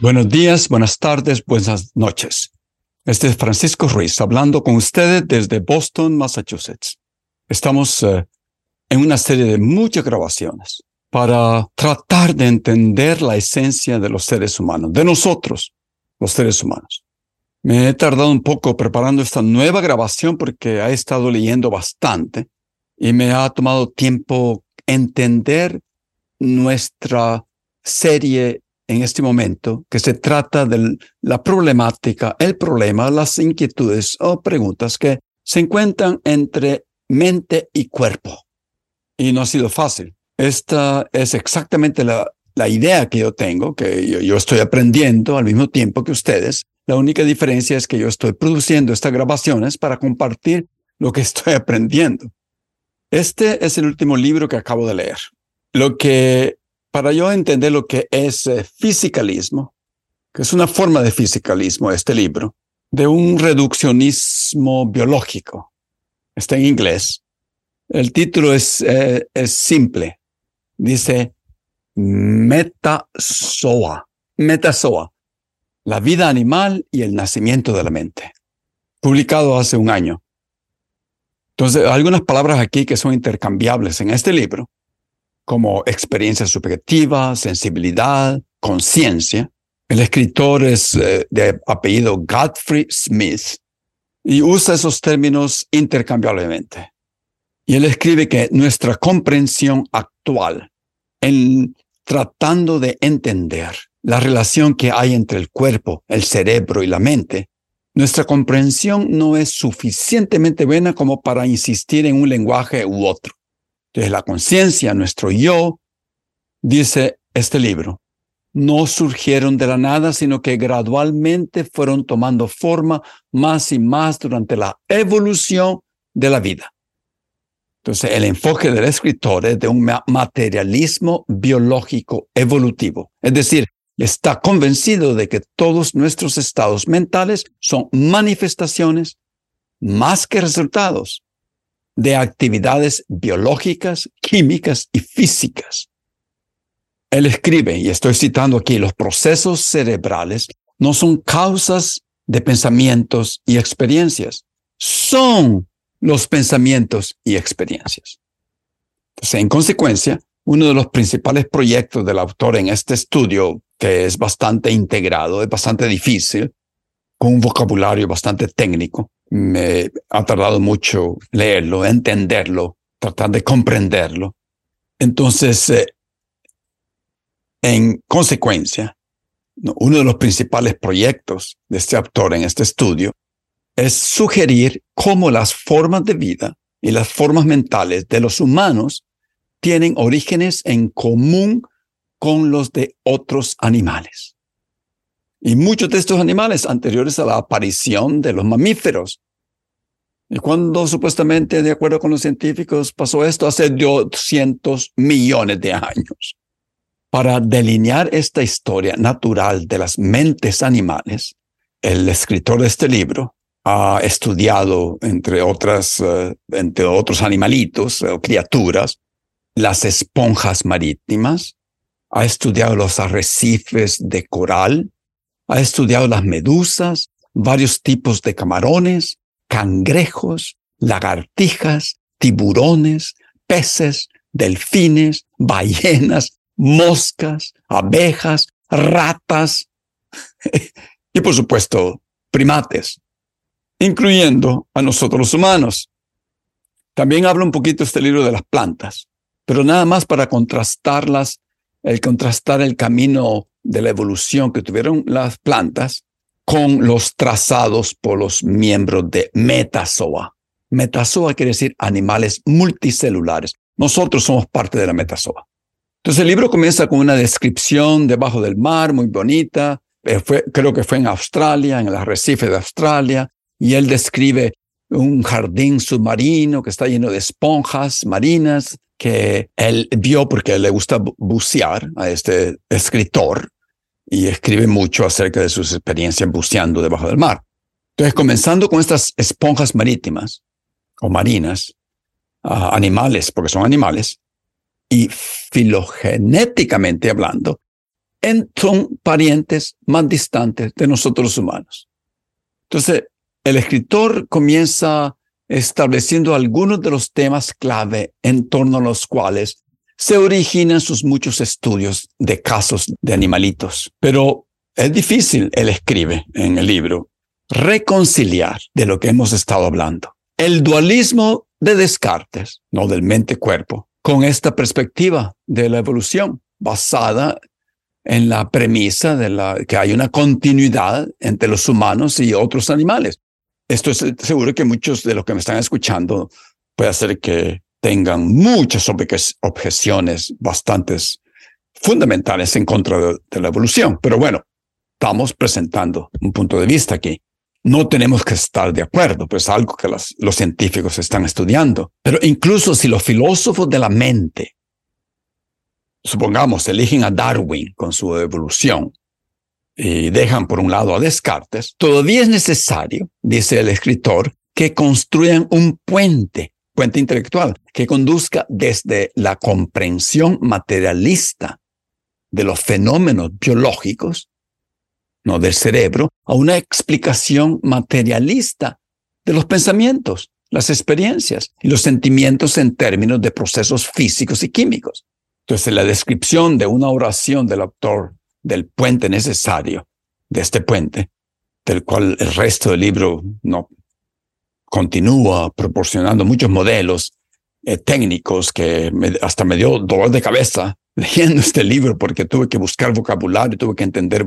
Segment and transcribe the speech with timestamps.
[0.00, 2.52] Buenos días, buenas tardes, buenas noches.
[3.04, 7.00] Este es Francisco Ruiz hablando con ustedes desde Boston, Massachusetts.
[7.48, 8.24] Estamos eh,
[8.88, 14.60] en una serie de muchas grabaciones para tratar de entender la esencia de los seres
[14.60, 15.74] humanos, de nosotros,
[16.20, 17.02] los seres humanos.
[17.64, 22.46] Me he tardado un poco preparando esta nueva grabación porque he estado leyendo bastante
[22.96, 25.80] y me ha tomado tiempo entender
[26.38, 27.44] nuestra
[27.82, 34.40] serie en este momento que se trata de la problemática, el problema, las inquietudes o
[34.40, 38.44] preguntas que se encuentran entre mente y cuerpo.
[39.16, 40.14] Y no ha sido fácil.
[40.38, 45.44] Esta es exactamente la, la idea que yo tengo, que yo, yo estoy aprendiendo al
[45.44, 46.64] mismo tiempo que ustedes.
[46.86, 50.66] La única diferencia es que yo estoy produciendo estas grabaciones para compartir
[50.98, 52.30] lo que estoy aprendiendo.
[53.10, 55.18] Este es el último libro que acabo de leer.
[55.72, 56.56] Lo que
[56.98, 59.72] para yo entender lo que es eh, fisicalismo,
[60.34, 62.56] que es una forma de fisicalismo este libro,
[62.90, 65.72] de un reduccionismo biológico.
[66.34, 67.22] Está en inglés.
[67.88, 70.18] El título es, eh, es simple.
[70.76, 71.34] Dice
[71.94, 72.88] Metazoa.
[74.36, 75.12] Metazoa.
[75.84, 78.32] La vida animal y el nacimiento de la mente.
[79.00, 80.20] Publicado hace un año.
[81.50, 84.68] Entonces, algunas palabras aquí que son intercambiables en este libro
[85.48, 89.50] como experiencia subjetiva, sensibilidad, conciencia.
[89.88, 93.56] El escritor es eh, de apellido Godfrey Smith
[94.22, 96.92] y usa esos términos intercambiablemente.
[97.64, 100.70] Y él escribe que nuestra comprensión actual
[101.22, 106.98] en tratando de entender la relación que hay entre el cuerpo, el cerebro y la
[106.98, 107.48] mente,
[107.94, 113.37] nuestra comprensión no es suficientemente buena como para insistir en un lenguaje u otro
[113.94, 115.80] de la conciencia, nuestro yo,
[116.62, 118.00] dice este libro,
[118.52, 124.56] no surgieron de la nada, sino que gradualmente fueron tomando forma más y más durante
[124.56, 125.80] la evolución
[126.14, 126.72] de la vida.
[127.82, 133.12] Entonces, el enfoque del escritor es de un materialismo biológico evolutivo.
[133.22, 133.66] Es decir,
[133.96, 139.16] está convencido de que todos nuestros estados mentales son manifestaciones
[139.80, 141.22] más que resultados
[141.98, 145.88] de actividades biológicas, químicas y físicas.
[147.10, 150.46] Él escribe, y estoy citando aquí, los procesos cerebrales
[150.78, 154.44] no son causas de pensamientos y experiencias,
[154.78, 155.66] son
[155.98, 158.20] los pensamientos y experiencias.
[159.16, 164.18] Entonces, en consecuencia, uno de los principales proyectos del autor en este estudio, que es
[164.18, 166.52] bastante integrado, es bastante difícil,
[167.18, 174.34] con un vocabulario bastante técnico, me ha tardado mucho leerlo, entenderlo, tratar de comprenderlo.
[174.98, 175.86] Entonces, eh,
[177.62, 178.96] en consecuencia,
[179.56, 183.12] uno de los principales proyectos de este autor en este estudio
[183.76, 189.04] es sugerir cómo las formas de vida y las formas mentales de los humanos
[189.60, 191.62] tienen orígenes en común
[192.18, 194.37] con los de otros animales.
[195.40, 199.20] Y muchos de estos animales anteriores a la aparición de los mamíferos.
[200.28, 203.46] ¿Y cuando supuestamente, de acuerdo con los científicos, pasó esto?
[203.46, 206.36] Hace 200 millones de años.
[207.10, 211.36] Para delinear esta historia natural de las mentes animales,
[211.80, 213.34] el escritor de este libro
[213.64, 218.98] ha estudiado, entre otras, eh, entre otros animalitos o criaturas,
[219.54, 221.56] las esponjas marítimas,
[222.10, 224.90] ha estudiado los arrecifes de coral,
[225.48, 229.18] ha estudiado las medusas, varios tipos de camarones,
[229.48, 233.14] cangrejos, lagartijas, tiburones,
[233.46, 239.68] peces, delfines, ballenas, moscas, abejas, ratas
[241.12, 243.00] y por supuesto primates,
[243.78, 245.90] incluyendo a nosotros los humanos.
[246.94, 249.08] También habla un poquito este libro de las plantas,
[249.46, 251.40] pero nada más para contrastarlas,
[251.82, 256.02] el contrastar el camino de la evolución que tuvieron las plantas
[256.46, 260.34] con los trazados por los miembros de Metazoa.
[260.70, 263.52] Metazoa quiere decir animales multicelulares.
[263.76, 265.46] Nosotros somos parte de la Metazoa.
[266.02, 269.78] Entonces el libro comienza con una descripción debajo del mar muy bonita.
[270.02, 270.22] Eh,
[270.52, 273.28] creo que fue en Australia, en el arrecife de Australia,
[273.58, 274.54] y él describe
[274.88, 280.98] un jardín submarino que está lleno de esponjas marinas que él vio porque le gusta
[281.18, 283.50] bucear a este escritor
[284.10, 287.42] y escribe mucho acerca de sus experiencias buceando debajo del mar.
[287.96, 290.42] Entonces, comenzando con estas esponjas marítimas
[291.00, 291.74] o marinas,
[292.42, 294.20] ah, animales, porque son animales,
[294.88, 297.60] y filogenéticamente hablando,
[298.56, 301.88] son parientes más distantes de nosotros los humanos.
[302.70, 303.04] Entonces,
[303.44, 305.16] el escritor comienza
[305.48, 309.62] estableciendo algunos de los temas clave en torno a los cuales
[309.98, 313.92] se originan sus muchos estudios de casos de animalitos.
[314.00, 314.46] Pero
[314.76, 317.10] es difícil, él escribe en el libro,
[317.48, 320.14] reconciliar de lo que hemos estado hablando.
[320.36, 327.40] El dualismo de Descartes, no del mente-cuerpo, con esta perspectiva de la evolución basada
[328.04, 333.18] en la premisa de la, que hay una continuidad entre los humanos y otros animales.
[333.68, 336.30] Esto es seguro que muchos de los que me están escuchando
[336.76, 341.20] puede hacer que tengan muchas objeciones bastantes
[341.74, 343.98] fundamentales en contra de, la evolución.
[344.02, 344.42] Pero bueno,
[344.94, 347.20] estamos presentando un punto de vista aquí.
[347.64, 351.92] No tenemos que estar de acuerdo, pues algo que los científicos están estudiando.
[352.02, 354.56] Pero incluso si los filósofos de la mente,
[356.02, 358.92] supongamos, eligen a Darwin con su evolución,
[359.78, 365.46] y dejan por un lado a Descartes, todavía es necesario, dice el escritor, que construyan
[365.52, 371.58] un puente, puente intelectual, que conduzca desde la comprensión materialista
[372.30, 374.30] de los fenómenos biológicos,
[375.24, 378.78] no del cerebro, a una explicación materialista
[379.26, 385.04] de los pensamientos, las experiencias y los sentimientos en términos de procesos físicos y químicos.
[385.48, 388.14] Entonces, la descripción de una oración del autor
[388.44, 389.88] del puente necesario,
[390.28, 391.10] de este puente,
[391.66, 393.68] del cual el resto del libro no
[394.70, 397.12] continúa proporcionando muchos modelos
[397.64, 402.58] eh, técnicos que hasta me dio dolor de cabeza leyendo este libro porque tuve que
[402.58, 404.24] buscar vocabulario, tuve que entender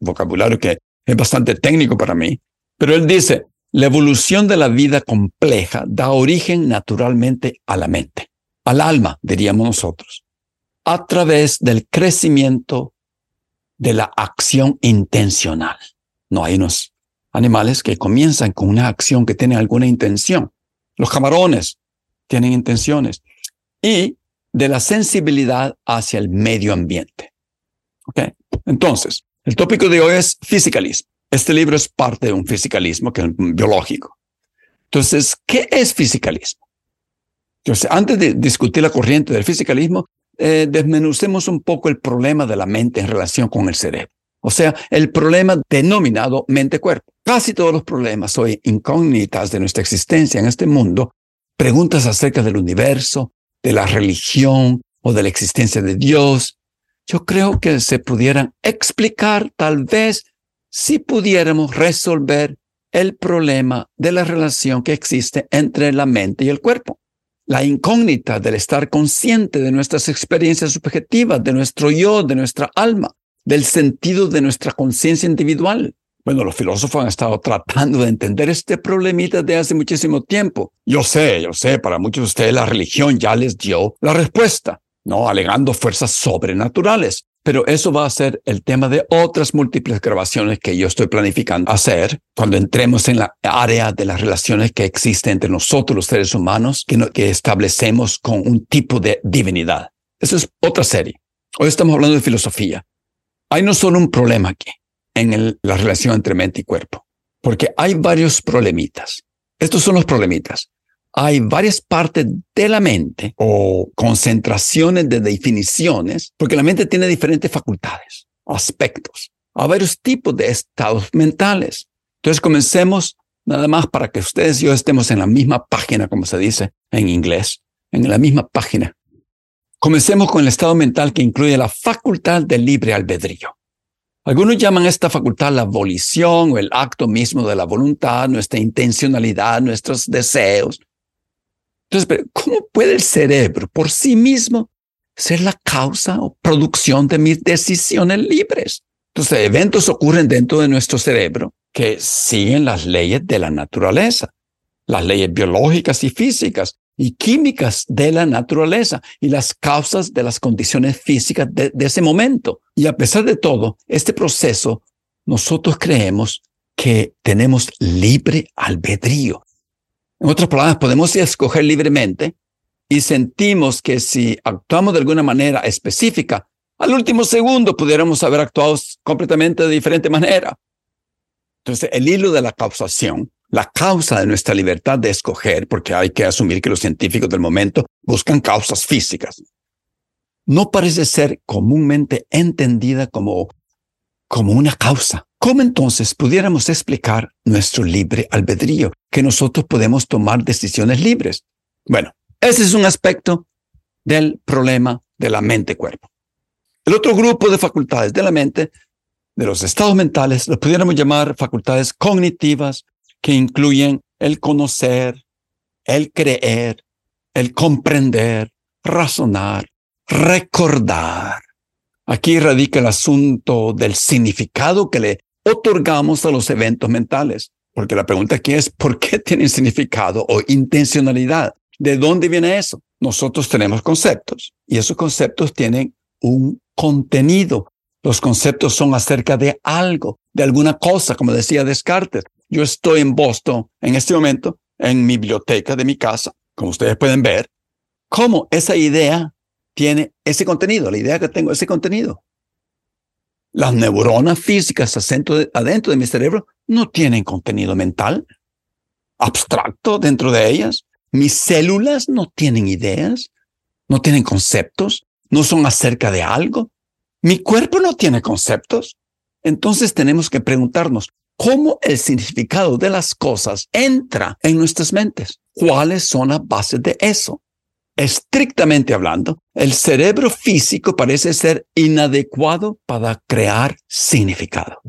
[0.00, 2.40] vocabulario que es bastante técnico para mí.
[2.78, 8.28] Pero él dice, la evolución de la vida compleja da origen naturalmente a la mente,
[8.64, 10.24] al alma, diríamos nosotros,
[10.84, 12.92] a través del crecimiento
[13.78, 15.76] de la acción intencional.
[16.30, 16.91] No hay unos
[17.32, 20.52] animales que comienzan con una acción que tiene alguna intención.
[20.96, 21.78] Los camarones
[22.26, 23.22] tienen intenciones.
[23.80, 24.16] Y
[24.52, 27.32] de la sensibilidad hacia el medio ambiente.
[28.06, 28.20] ¿Ok?
[28.66, 31.08] Entonces, el tópico de hoy es fisicalismo.
[31.30, 34.18] Este libro es parte de un fisicalismo que es biológico.
[34.84, 36.68] Entonces, ¿qué es fisicalismo?
[37.64, 40.06] Entonces, antes de discutir la corriente del fisicalismo,
[40.36, 44.12] eh, desmenucemos un poco el problema de la mente en relación con el cerebro.
[44.42, 47.12] O sea, el problema denominado mente-cuerpo.
[47.24, 51.14] Casi todos los problemas o incógnitas de nuestra existencia en este mundo,
[51.56, 56.58] preguntas acerca del universo, de la religión o de la existencia de Dios,
[57.06, 60.24] yo creo que se pudieran explicar tal vez
[60.70, 62.56] si pudiéramos resolver
[62.90, 66.98] el problema de la relación que existe entre la mente y el cuerpo
[67.46, 73.10] la incógnita del estar consciente de nuestras experiencias subjetivas, de nuestro yo, de nuestra alma,
[73.44, 75.94] del sentido de nuestra conciencia individual.
[76.24, 80.72] Bueno, los filósofos han estado tratando de entender este problemita desde hace muchísimo tiempo.
[80.86, 84.80] Yo sé, yo sé, para muchos de ustedes la religión ya les dio la respuesta,
[85.04, 85.28] ¿no?
[85.28, 87.24] Alegando fuerzas sobrenaturales.
[87.44, 91.72] Pero eso va a ser el tema de otras múltiples grabaciones que yo estoy planificando
[91.72, 96.36] hacer cuando entremos en la área de las relaciones que existen entre nosotros los seres
[96.36, 99.88] humanos que, que establecemos con un tipo de divinidad.
[100.20, 101.20] Eso es otra serie.
[101.58, 102.84] Hoy estamos hablando de filosofía.
[103.52, 104.72] Hay no solo un problema aquí
[105.14, 107.06] en la relación entre mente y cuerpo,
[107.40, 109.22] porque hay varios problemitas.
[109.58, 110.70] Estos son los problemitas
[111.12, 117.50] hay varias partes de la mente o concentraciones de definiciones, porque la mente tiene diferentes
[117.50, 119.30] facultades, aspectos.
[119.54, 121.86] Hay varios tipos de estados mentales.
[122.22, 126.24] Entonces comencemos nada más para que ustedes y yo estemos en la misma página, como
[126.24, 128.96] se dice en inglés, en la misma página.
[129.82, 133.56] Comencemos con el estado mental que incluye la facultad del libre albedrío.
[134.24, 139.60] Algunos llaman esta facultad la volición o el acto mismo de la voluntad, nuestra intencionalidad,
[139.60, 140.78] nuestros deseos,
[141.92, 144.70] entonces, ¿cómo puede el cerebro por sí mismo
[145.14, 148.82] ser la causa o producción de mis decisiones libres?
[149.14, 154.30] Entonces, eventos ocurren dentro de nuestro cerebro que siguen las leyes de la naturaleza,
[154.86, 160.38] las leyes biológicas y físicas y químicas de la naturaleza y las causas de las
[160.38, 162.60] condiciones físicas de, de ese momento.
[162.76, 164.82] Y a pesar de todo, este proceso,
[165.26, 166.42] nosotros creemos
[166.76, 169.44] que tenemos libre albedrío.
[170.20, 172.36] En otras palabras, podemos escoger libremente
[172.88, 176.46] y sentimos que si actuamos de alguna manera específica,
[176.78, 180.56] al último segundo pudiéramos haber actuado completamente de diferente manera.
[181.64, 186.10] Entonces, el hilo de la causación, la causa de nuestra libertad de escoger, porque hay
[186.10, 189.42] que asumir que los científicos del momento buscan causas físicas,
[190.46, 193.48] no parece ser comúnmente entendida como,
[194.26, 195.26] como una causa.
[195.38, 201.44] ¿Cómo entonces pudiéramos explicar nuestro libre albedrío, que nosotros podemos tomar decisiones libres?
[201.86, 203.46] Bueno, ese es un aspecto
[204.04, 206.08] del problema de la mente-cuerpo.
[206.86, 208.72] El otro grupo de facultades de la mente,
[209.36, 212.84] de los estados mentales, los pudiéramos llamar facultades cognitivas,
[213.22, 215.22] que incluyen el conocer,
[215.84, 216.84] el creer,
[217.34, 218.50] el comprender,
[218.84, 219.66] razonar,
[220.06, 221.40] recordar.
[222.06, 228.06] Aquí radica el asunto del significado que le otorgamos a los eventos mentales, porque la
[228.06, 231.54] pregunta aquí es, ¿por qué tienen significado o intencionalidad?
[231.78, 232.82] ¿De dónde viene eso?
[233.00, 237.72] Nosotros tenemos conceptos y esos conceptos tienen un contenido.
[238.02, 242.24] Los conceptos son acerca de algo, de alguna cosa, como decía Descartes.
[242.52, 246.98] Yo estoy en Boston en este momento, en mi biblioteca de mi casa, como ustedes
[246.98, 247.48] pueden ver,
[248.10, 249.32] cómo esa idea
[249.74, 252.22] tiene ese contenido, la idea que tengo, ese contenido.
[253.54, 254.94] Las neuronas físicas
[255.54, 258.26] adentro de mi cerebro no tienen contenido mental
[259.16, 260.84] abstracto dentro de ellas.
[261.10, 263.30] Mis células no tienen ideas,
[263.88, 266.70] no tienen conceptos, no son acerca de algo.
[267.22, 268.98] Mi cuerpo no tiene conceptos.
[269.42, 275.40] Entonces tenemos que preguntarnos cómo el significado de las cosas entra en nuestras mentes.
[275.52, 277.42] ¿Cuáles son las bases de eso?
[277.96, 284.82] Estrictamente hablando, el cerebro físico parece ser inadecuado para crear significado.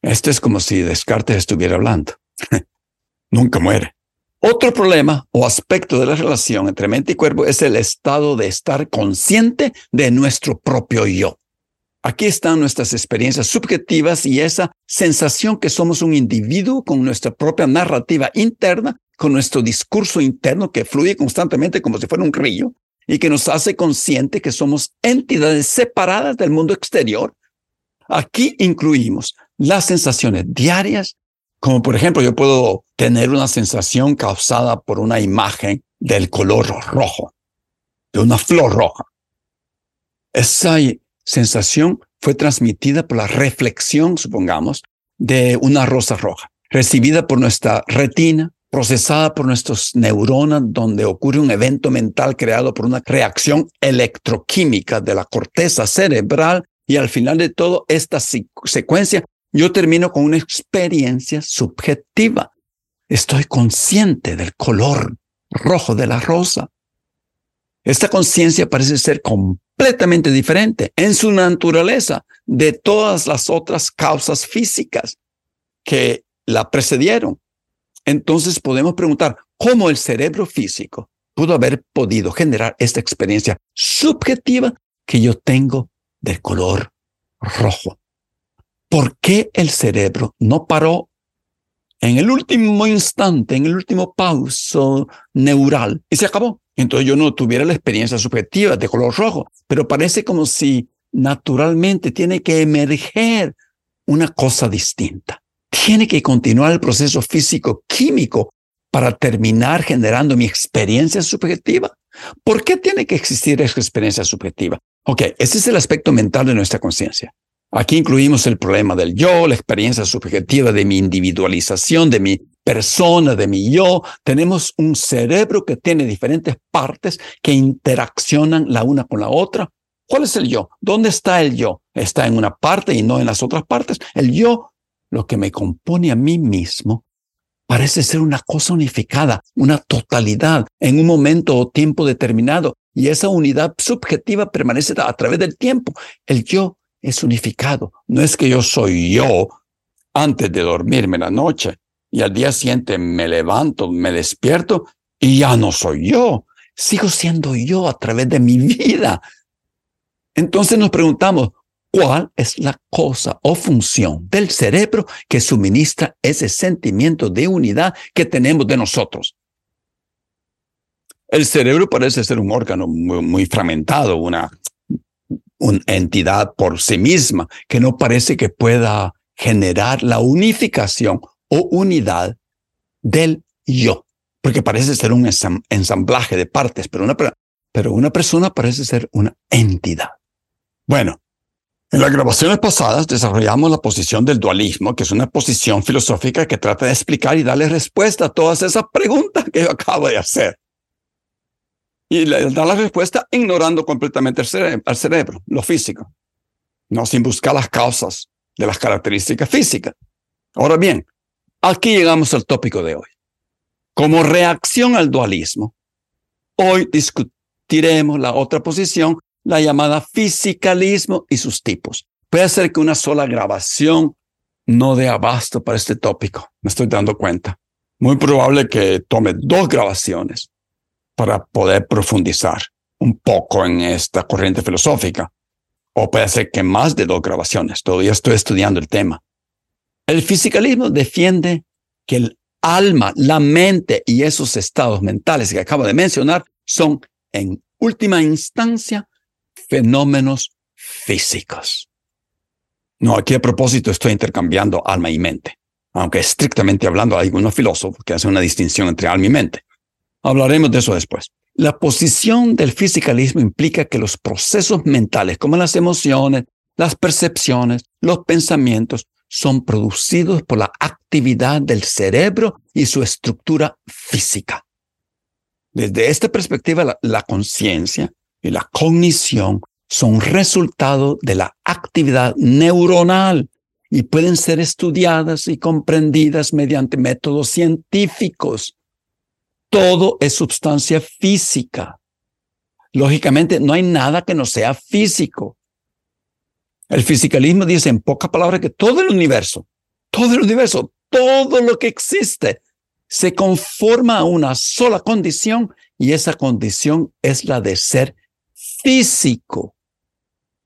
[0.00, 2.14] Esto es como si Descartes estuviera hablando.
[3.30, 3.94] Nunca muere.
[4.40, 8.46] Otro problema o aspecto de la relación entre mente y cuerpo es el estado de
[8.46, 11.38] estar consciente de nuestro propio yo.
[12.06, 17.66] Aquí están nuestras experiencias subjetivas y esa sensación que somos un individuo con nuestra propia
[17.66, 22.74] narrativa interna, con nuestro discurso interno que fluye constantemente como si fuera un río
[23.06, 27.34] y que nos hace consciente que somos entidades separadas del mundo exterior.
[28.06, 31.16] Aquí incluimos las sensaciones diarias,
[31.58, 37.32] como por ejemplo, yo puedo tener una sensación causada por una imagen del color rojo,
[38.12, 39.04] de una flor roja.
[40.34, 40.80] Esa
[41.24, 44.82] sensación fue transmitida por la reflexión, supongamos,
[45.18, 51.50] de una rosa roja, recibida por nuestra retina, procesada por nuestras neuronas, donde ocurre un
[51.50, 57.50] evento mental creado por una reacción electroquímica de la corteza cerebral y al final de
[57.50, 62.50] todo esta secuencia yo termino con una experiencia subjetiva.
[63.08, 65.16] Estoy consciente del color
[65.50, 66.68] rojo de la rosa.
[67.84, 69.22] Esta conciencia parece ser
[69.84, 75.18] completamente diferente en su naturaleza de todas las otras causas físicas
[75.84, 77.38] que la precedieron.
[78.06, 84.72] Entonces podemos preguntar cómo el cerebro físico pudo haber podido generar esta experiencia subjetiva
[85.06, 85.90] que yo tengo
[86.22, 86.90] del color
[87.42, 87.98] rojo.
[88.88, 91.10] ¿Por qué el cerebro no paró
[92.08, 96.60] en el último instante, en el último pauso neural y se acabó?
[96.76, 102.10] Entonces yo no tuviera la experiencia subjetiva de color rojo, pero parece como si naturalmente
[102.10, 103.54] tiene que emerger
[104.06, 105.40] una cosa distinta.
[105.70, 108.52] Tiene que continuar el proceso físico-químico
[108.90, 111.92] para terminar generando mi experiencia subjetiva.
[112.44, 114.78] ¿Por qué tiene que existir esa experiencia subjetiva?
[115.04, 117.32] Ok, ese es el aspecto mental de nuestra conciencia.
[117.76, 123.34] Aquí incluimos el problema del yo, la experiencia subjetiva de mi individualización, de mi persona,
[123.34, 124.00] de mi yo.
[124.22, 129.68] Tenemos un cerebro que tiene diferentes partes que interaccionan la una con la otra.
[130.06, 130.68] ¿Cuál es el yo?
[130.80, 131.82] ¿Dónde está el yo?
[131.92, 133.98] ¿Está en una parte y no en las otras partes?
[134.14, 134.70] El yo,
[135.10, 137.04] lo que me compone a mí mismo,
[137.66, 142.76] parece ser una cosa unificada, una totalidad en un momento o tiempo determinado.
[142.94, 145.92] Y esa unidad subjetiva permanece a través del tiempo.
[146.24, 146.78] El yo
[147.08, 147.92] es unificado.
[148.06, 149.48] No es que yo soy yo
[150.12, 151.76] antes de dormirme la noche
[152.10, 154.86] y al día siguiente me levanto, me despierto
[155.18, 156.46] y ya no soy yo.
[156.74, 159.20] Sigo siendo yo a través de mi vida.
[160.34, 161.50] Entonces nos preguntamos,
[161.94, 168.24] ¿Cuál es la cosa o función del cerebro que suministra ese sentimiento de unidad que
[168.24, 169.36] tenemos de nosotros?
[171.28, 174.50] El cerebro parece ser un órgano muy, fragmentado, una,
[175.58, 182.36] una entidad por sí misma que no parece que pueda generar la unificación o unidad
[183.02, 184.06] del yo,
[184.40, 185.28] porque parece ser un
[185.68, 187.16] ensamblaje de partes, pero una,
[187.72, 190.10] pero una persona parece ser una entidad.
[190.86, 191.20] Bueno,
[191.90, 196.58] en las grabaciones pasadas desarrollamos la posición del dualismo, que es una posición filosófica que
[196.58, 200.58] trata de explicar y darle respuesta a todas esas preguntas que yo acabo de hacer.
[202.08, 204.42] Y le da la respuesta ignorando completamente
[204.84, 206.12] al cerebro, lo físico,
[206.90, 209.94] no sin buscar las causas de las características físicas.
[210.54, 211.06] Ahora bien,
[211.60, 213.08] aquí llegamos al tópico de hoy.
[213.94, 215.74] Como reacción al dualismo,
[216.56, 222.06] hoy discutiremos la otra posición la llamada fisicalismo y sus tipos.
[222.30, 224.16] Puede ser que una sola grabación
[224.66, 227.58] no dé abasto para este tópico, me estoy dando cuenta.
[227.98, 230.50] Muy probable que tome dos grabaciones
[231.14, 232.62] para poder profundizar
[233.00, 235.32] un poco en esta corriente filosófica.
[235.94, 237.82] O puede ser que más de dos grabaciones.
[237.82, 239.22] Todavía estoy estudiando el tema.
[240.06, 241.64] El fisicalismo defiende
[242.06, 247.00] que el alma, la mente y esos estados mentales que acabo de mencionar son,
[247.32, 249.08] en última instancia,
[249.68, 251.88] fenómenos físicos.
[253.00, 255.58] No, aquí a propósito estoy intercambiando alma y mente,
[255.92, 259.64] aunque estrictamente hablando hay algunos filósofos que hacen una distinción entre alma y mente.
[260.24, 261.30] Hablaremos de eso después.
[261.54, 266.44] La posición del fisicalismo implica que los procesos mentales, como las emociones,
[266.76, 274.64] las percepciones, los pensamientos, son producidos por la actividad del cerebro y su estructura física.
[275.72, 283.50] Desde esta perspectiva, la, la conciencia y la cognición son resultado de la actividad neuronal
[283.90, 288.76] y pueden ser estudiadas y comprendidas mediante métodos científicos.
[289.74, 291.98] Todo es sustancia física.
[292.92, 295.56] Lógicamente, no hay nada que no sea físico.
[296.88, 299.66] El fisicalismo dice en pocas palabras que todo el universo,
[300.12, 302.62] todo el universo, todo lo que existe,
[303.08, 308.14] se conforma a una sola condición y esa condición es la de ser
[308.54, 309.74] físico.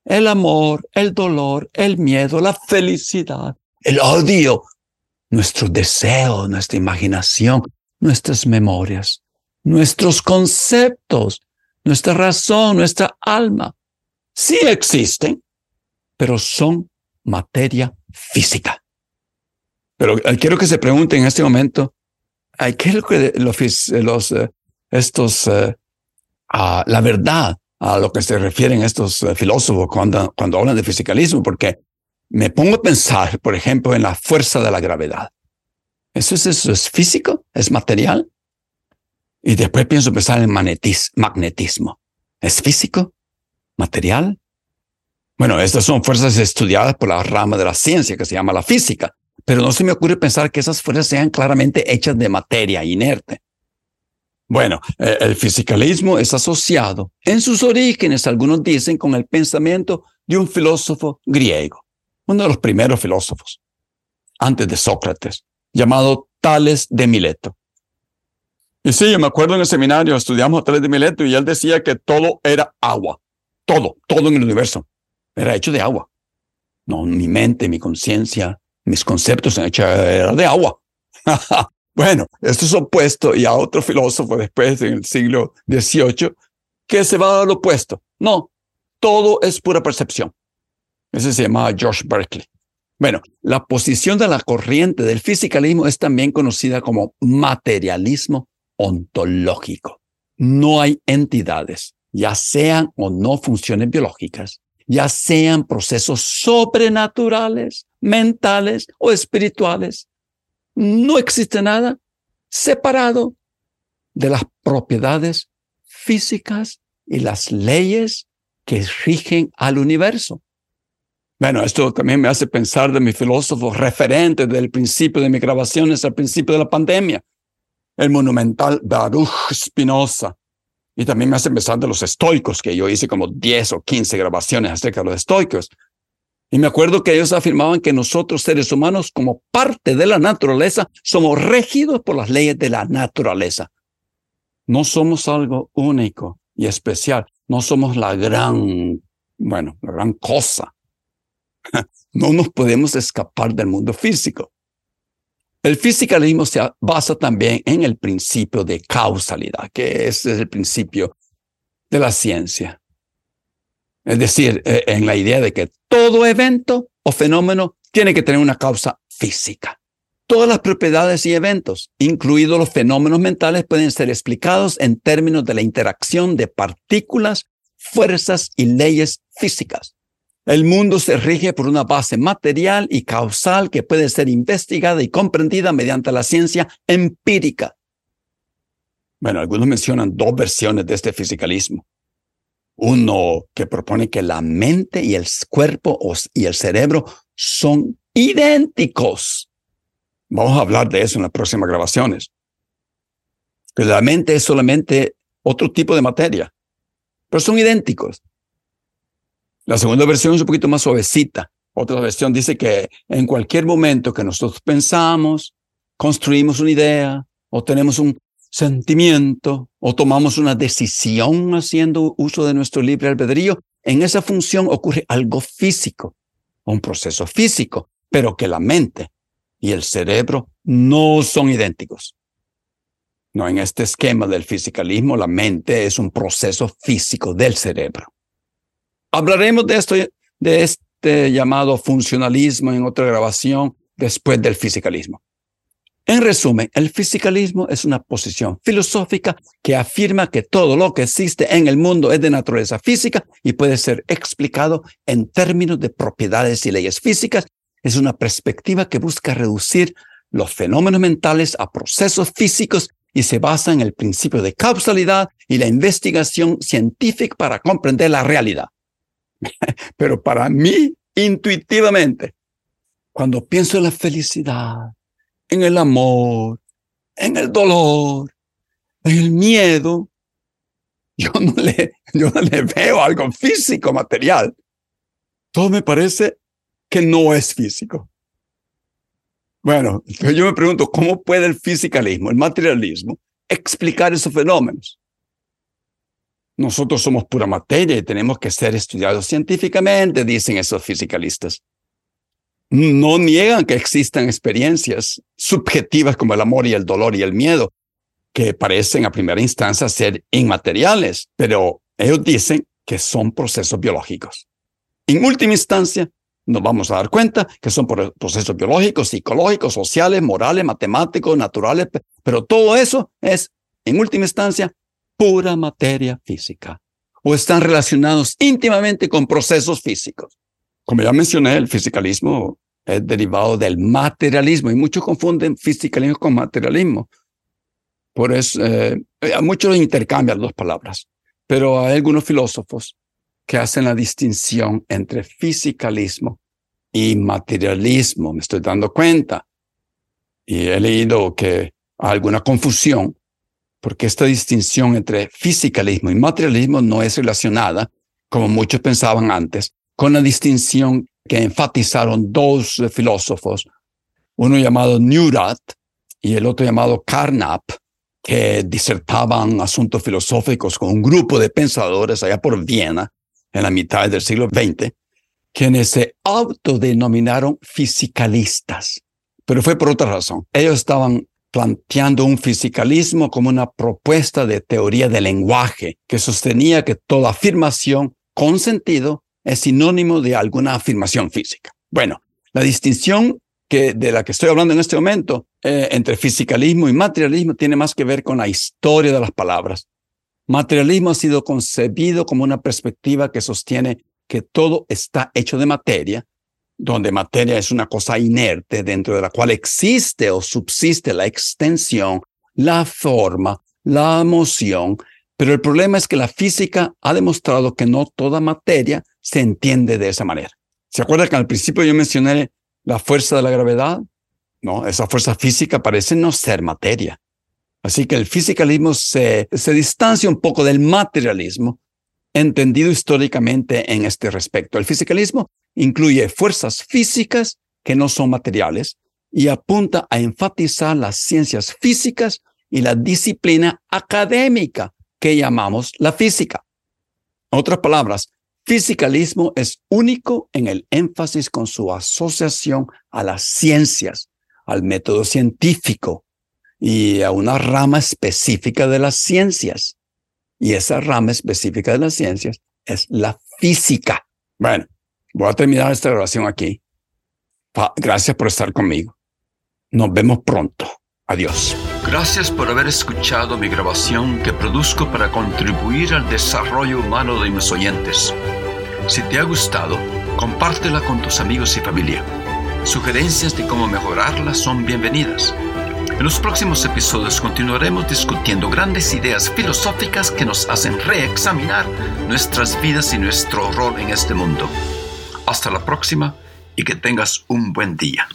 [0.04, 4.64] El amor, el dolor, el miedo, la felicidad, el odio,
[5.30, 7.62] nuestro deseo, nuestra imaginación,
[8.00, 9.22] nuestras memorias,
[9.64, 11.40] nuestros conceptos,
[11.84, 13.74] nuestra razón, nuestra alma,
[14.34, 15.42] sí existen,
[16.16, 16.90] pero son
[17.24, 18.82] materia física.
[19.96, 21.94] Pero eh, quiero que se pregunten en este momento,
[22.56, 24.50] ¿qué es lo que los, los eh,
[24.90, 25.50] estos,
[26.48, 31.42] la verdad a lo que se refieren estos eh, filósofos cuando, cuando hablan de fisicalismo,
[31.42, 31.78] porque
[32.30, 35.30] me pongo a pensar, por ejemplo, en la fuerza de la gravedad.
[36.14, 37.44] ¿Eso es, eso es físico?
[37.54, 38.28] ¿Es material?
[39.42, 42.00] Y después pienso pensar en magnetismo.
[42.40, 43.12] ¿Es físico?
[43.76, 44.38] ¿Material?
[45.38, 48.62] Bueno, estas son fuerzas estudiadas por la rama de la ciencia que se llama la
[48.62, 52.82] física, pero no se me ocurre pensar que esas fuerzas sean claramente hechas de materia
[52.84, 53.40] inerte.
[54.48, 60.38] Bueno, eh, el fisicalismo es asociado en sus orígenes, algunos dicen, con el pensamiento de
[60.38, 61.84] un filósofo griego,
[62.26, 63.60] uno de los primeros filósofos,
[64.38, 67.56] antes de Sócrates, llamado Tales de Mileto.
[68.84, 71.44] Y sí, yo me acuerdo en el seminario, estudiamos a Tales de Mileto y él
[71.44, 73.20] decía que todo era agua,
[73.66, 74.86] todo, todo en el universo
[75.38, 76.10] era hecho de agua.
[76.86, 80.80] No, mi mente, mi conciencia, mis conceptos eran de agua.
[81.94, 86.32] Bueno, esto es opuesto y a otro filósofo después en el siglo XVIII
[86.86, 88.00] que se va al opuesto.
[88.20, 88.52] No,
[89.00, 90.32] todo es pura percepción.
[91.10, 92.46] Ese se llamaba George Berkeley.
[92.98, 100.00] Bueno, la posición de la corriente del fisicalismo es también conocida como materialismo ontológico.
[100.36, 109.12] No hay entidades, ya sean o no funciones biológicas, ya sean procesos sobrenaturales, mentales o
[109.12, 110.08] espirituales,
[110.78, 111.98] no existe nada
[112.48, 113.34] separado
[114.14, 115.50] de las propiedades
[115.84, 118.28] físicas y las leyes
[118.64, 120.40] que rigen al universo.
[121.40, 126.04] Bueno, esto también me hace pensar de mi filósofo referente del principio de mis grabaciones
[126.04, 127.20] al principio de la pandemia,
[127.96, 130.34] el monumental Baruch Spinoza.
[130.96, 134.18] Y también me hace pensar de los estoicos, que yo hice como 10 o 15
[134.18, 135.68] grabaciones acerca de los estoicos.
[136.50, 140.90] Y me acuerdo que ellos afirmaban que nosotros seres humanos, como parte de la naturaleza,
[141.04, 143.70] somos regidos por las leyes de la naturaleza.
[144.66, 147.26] No somos algo único y especial.
[147.46, 149.00] No somos la gran,
[149.38, 150.74] bueno, la gran cosa.
[152.12, 154.52] No nos podemos escapar del mundo físico.
[155.62, 161.16] El fisicalismo se basa también en el principio de causalidad, que es el principio
[161.90, 162.80] de la ciencia.
[164.04, 168.40] Es decir, eh, en la idea de que todo evento o fenómeno tiene que tener
[168.40, 169.80] una causa física.
[170.26, 175.54] Todas las propiedades y eventos, incluidos los fenómenos mentales, pueden ser explicados en términos de
[175.54, 179.97] la interacción de partículas, fuerzas y leyes físicas.
[180.48, 185.10] El mundo se rige por una base material y causal que puede ser investigada y
[185.10, 187.76] comprendida mediante la ciencia empírica.
[189.20, 191.86] Bueno, algunos mencionan dos versiones de este fisicalismo.
[192.76, 195.98] Uno que propone que la mente y el cuerpo
[196.32, 199.50] y el cerebro son idénticos.
[200.30, 202.30] Vamos a hablar de eso en las próximas grabaciones.
[203.76, 206.54] Que la mente es solamente otro tipo de materia,
[207.28, 208.22] pero son idénticos.
[209.68, 211.50] La segunda versión es un poquito más suavecita.
[211.74, 215.52] Otra versión dice que en cualquier momento que nosotros pensamos,
[215.98, 222.80] construimos una idea o tenemos un sentimiento o tomamos una decisión haciendo uso de nuestro
[222.80, 226.14] libre albedrío, en esa función ocurre algo físico,
[226.64, 229.08] un proceso físico, pero que la mente
[229.60, 232.14] y el cerebro no son idénticos.
[233.34, 238.14] No, en este esquema del fisicalismo, la mente es un proceso físico del cerebro.
[239.10, 239.94] Hablaremos de esto,
[240.38, 245.22] de este llamado funcionalismo en otra grabación después del fisicalismo.
[246.04, 251.54] En resumen, el fisicalismo es una posición filosófica que afirma que todo lo que existe
[251.54, 256.64] en el mundo es de naturaleza física y puede ser explicado en términos de propiedades
[256.64, 257.46] y leyes físicas.
[257.82, 259.94] Es una perspectiva que busca reducir
[260.30, 265.58] los fenómenos mentales a procesos físicos y se basa en el principio de causalidad y
[265.58, 268.68] la investigación científica para comprender la realidad.
[269.96, 272.34] Pero para mí, intuitivamente,
[273.12, 274.76] cuando pienso en la felicidad,
[275.48, 276.60] en el amor,
[277.16, 278.32] en el dolor,
[279.04, 280.08] en el miedo,
[281.16, 284.54] yo no le, veo algo físico, material.
[285.50, 286.38] Todo me parece
[286.88, 288.08] que no es físico.
[289.62, 295.00] Bueno, yo me pregunto, ¿cómo puede el fisicalismo, el materialismo, explicar esos fenómenos?
[296.58, 301.62] Nosotros somos pura materia y tenemos que ser estudiados científicamente, dicen esos fisicalistas.
[302.68, 307.72] No niegan que existan experiencias subjetivas como el amor y el dolor y el miedo,
[308.32, 314.48] que parecen a primera instancia ser inmateriales, pero ellos dicen que son procesos biológicos.
[315.06, 316.10] En última instancia,
[316.44, 321.86] nos vamos a dar cuenta que son procesos biológicos, psicológicos, sociales, morales, matemáticos, naturales,
[322.24, 323.52] pero todo eso es,
[323.84, 324.72] en última instancia,
[325.18, 326.80] pura materia física
[327.22, 330.38] o están relacionados íntimamente con procesos físicos.
[330.84, 337.10] Como ya mencioné, el fisicalismo es derivado del materialismo y muchos confunden fisicalismo con materialismo.
[338.14, 339.02] Por eso, eh,
[339.42, 341.08] muchos intercambian dos palabras,
[341.46, 342.96] pero hay algunos filósofos
[343.46, 346.38] que hacen la distinción entre fisicalismo
[346.92, 348.32] y materialismo.
[348.32, 349.46] Me estoy dando cuenta.
[350.46, 353.17] Y he leído que hay alguna confusión
[353.80, 357.90] porque esta distinción entre fisicalismo y materialismo no es relacionada,
[358.28, 363.66] como muchos pensaban antes, con la distinción que enfatizaron dos filósofos,
[364.36, 365.72] uno llamado Neurath
[366.20, 367.62] y el otro llamado Carnap,
[368.22, 373.10] que disertaban asuntos filosóficos con un grupo de pensadores allá por Viena
[373.52, 374.92] en la mitad del siglo XX,
[375.52, 379.00] quienes se autodenominaron fisicalistas.
[379.44, 380.46] Pero fue por otra razón.
[380.52, 381.26] Ellos estaban
[381.58, 388.14] planteando un fisicalismo como una propuesta de teoría del lenguaje que sostenía que toda afirmación
[388.32, 391.72] con sentido es sinónimo de alguna afirmación física.
[391.90, 396.88] Bueno, la distinción que, de la que estoy hablando en este momento eh, entre fisicalismo
[396.88, 399.88] y materialismo tiene más que ver con la historia de las palabras.
[400.46, 406.24] Materialismo ha sido concebido como una perspectiva que sostiene que todo está hecho de materia
[406.78, 412.22] donde materia es una cosa inerte dentro de la cual existe o subsiste la extensión,
[412.54, 414.96] la forma, la emoción,
[415.36, 419.98] pero el problema es que la física ha demostrado que no toda materia se entiende
[419.98, 420.50] de esa manera.
[420.88, 422.50] ¿Se acuerdan que al principio yo mencioné
[422.84, 424.00] la fuerza de la gravedad?
[424.62, 427.20] No, esa fuerza física parece no ser materia.
[427.84, 431.78] Así que el fisicalismo se, se distancia un poco del materialismo,
[432.34, 434.78] entendido históricamente en este respecto.
[434.78, 438.98] El fisicalismo incluye fuerzas físicas que no son materiales
[439.30, 446.64] y apunta a enfatizar las ciencias físicas y la disciplina académica que llamamos la física.
[447.50, 448.30] En otras palabras,
[448.66, 454.28] fisicalismo es único en el énfasis con su asociación a las ciencias,
[454.66, 456.24] al método científico
[456.80, 459.96] y a una rama específica de las ciencias.
[460.58, 464.26] Y esa rama específica de las ciencias es la física.
[464.58, 464.86] Bueno,
[465.38, 466.82] voy a terminar esta oración aquí.
[467.96, 469.16] Gracias por estar conmigo.
[469.92, 470.84] Nos vemos pronto.
[471.28, 471.76] Adiós.
[472.04, 477.70] Gracias por haber escuchado mi grabación que produzco para contribuir al desarrollo humano de mis
[477.70, 478.34] oyentes.
[479.06, 479.96] Si te ha gustado,
[480.36, 482.24] compártela con tus amigos y familia.
[482.82, 485.54] Sugerencias de cómo mejorarla son bienvenidas.
[486.10, 491.86] En los próximos episodios continuaremos discutiendo grandes ideas filosóficas que nos hacen reexaminar
[492.26, 494.68] nuestras vidas y nuestro rol en este mundo.
[495.48, 496.34] Hasta la próxima
[496.76, 498.28] y que tengas un buen día.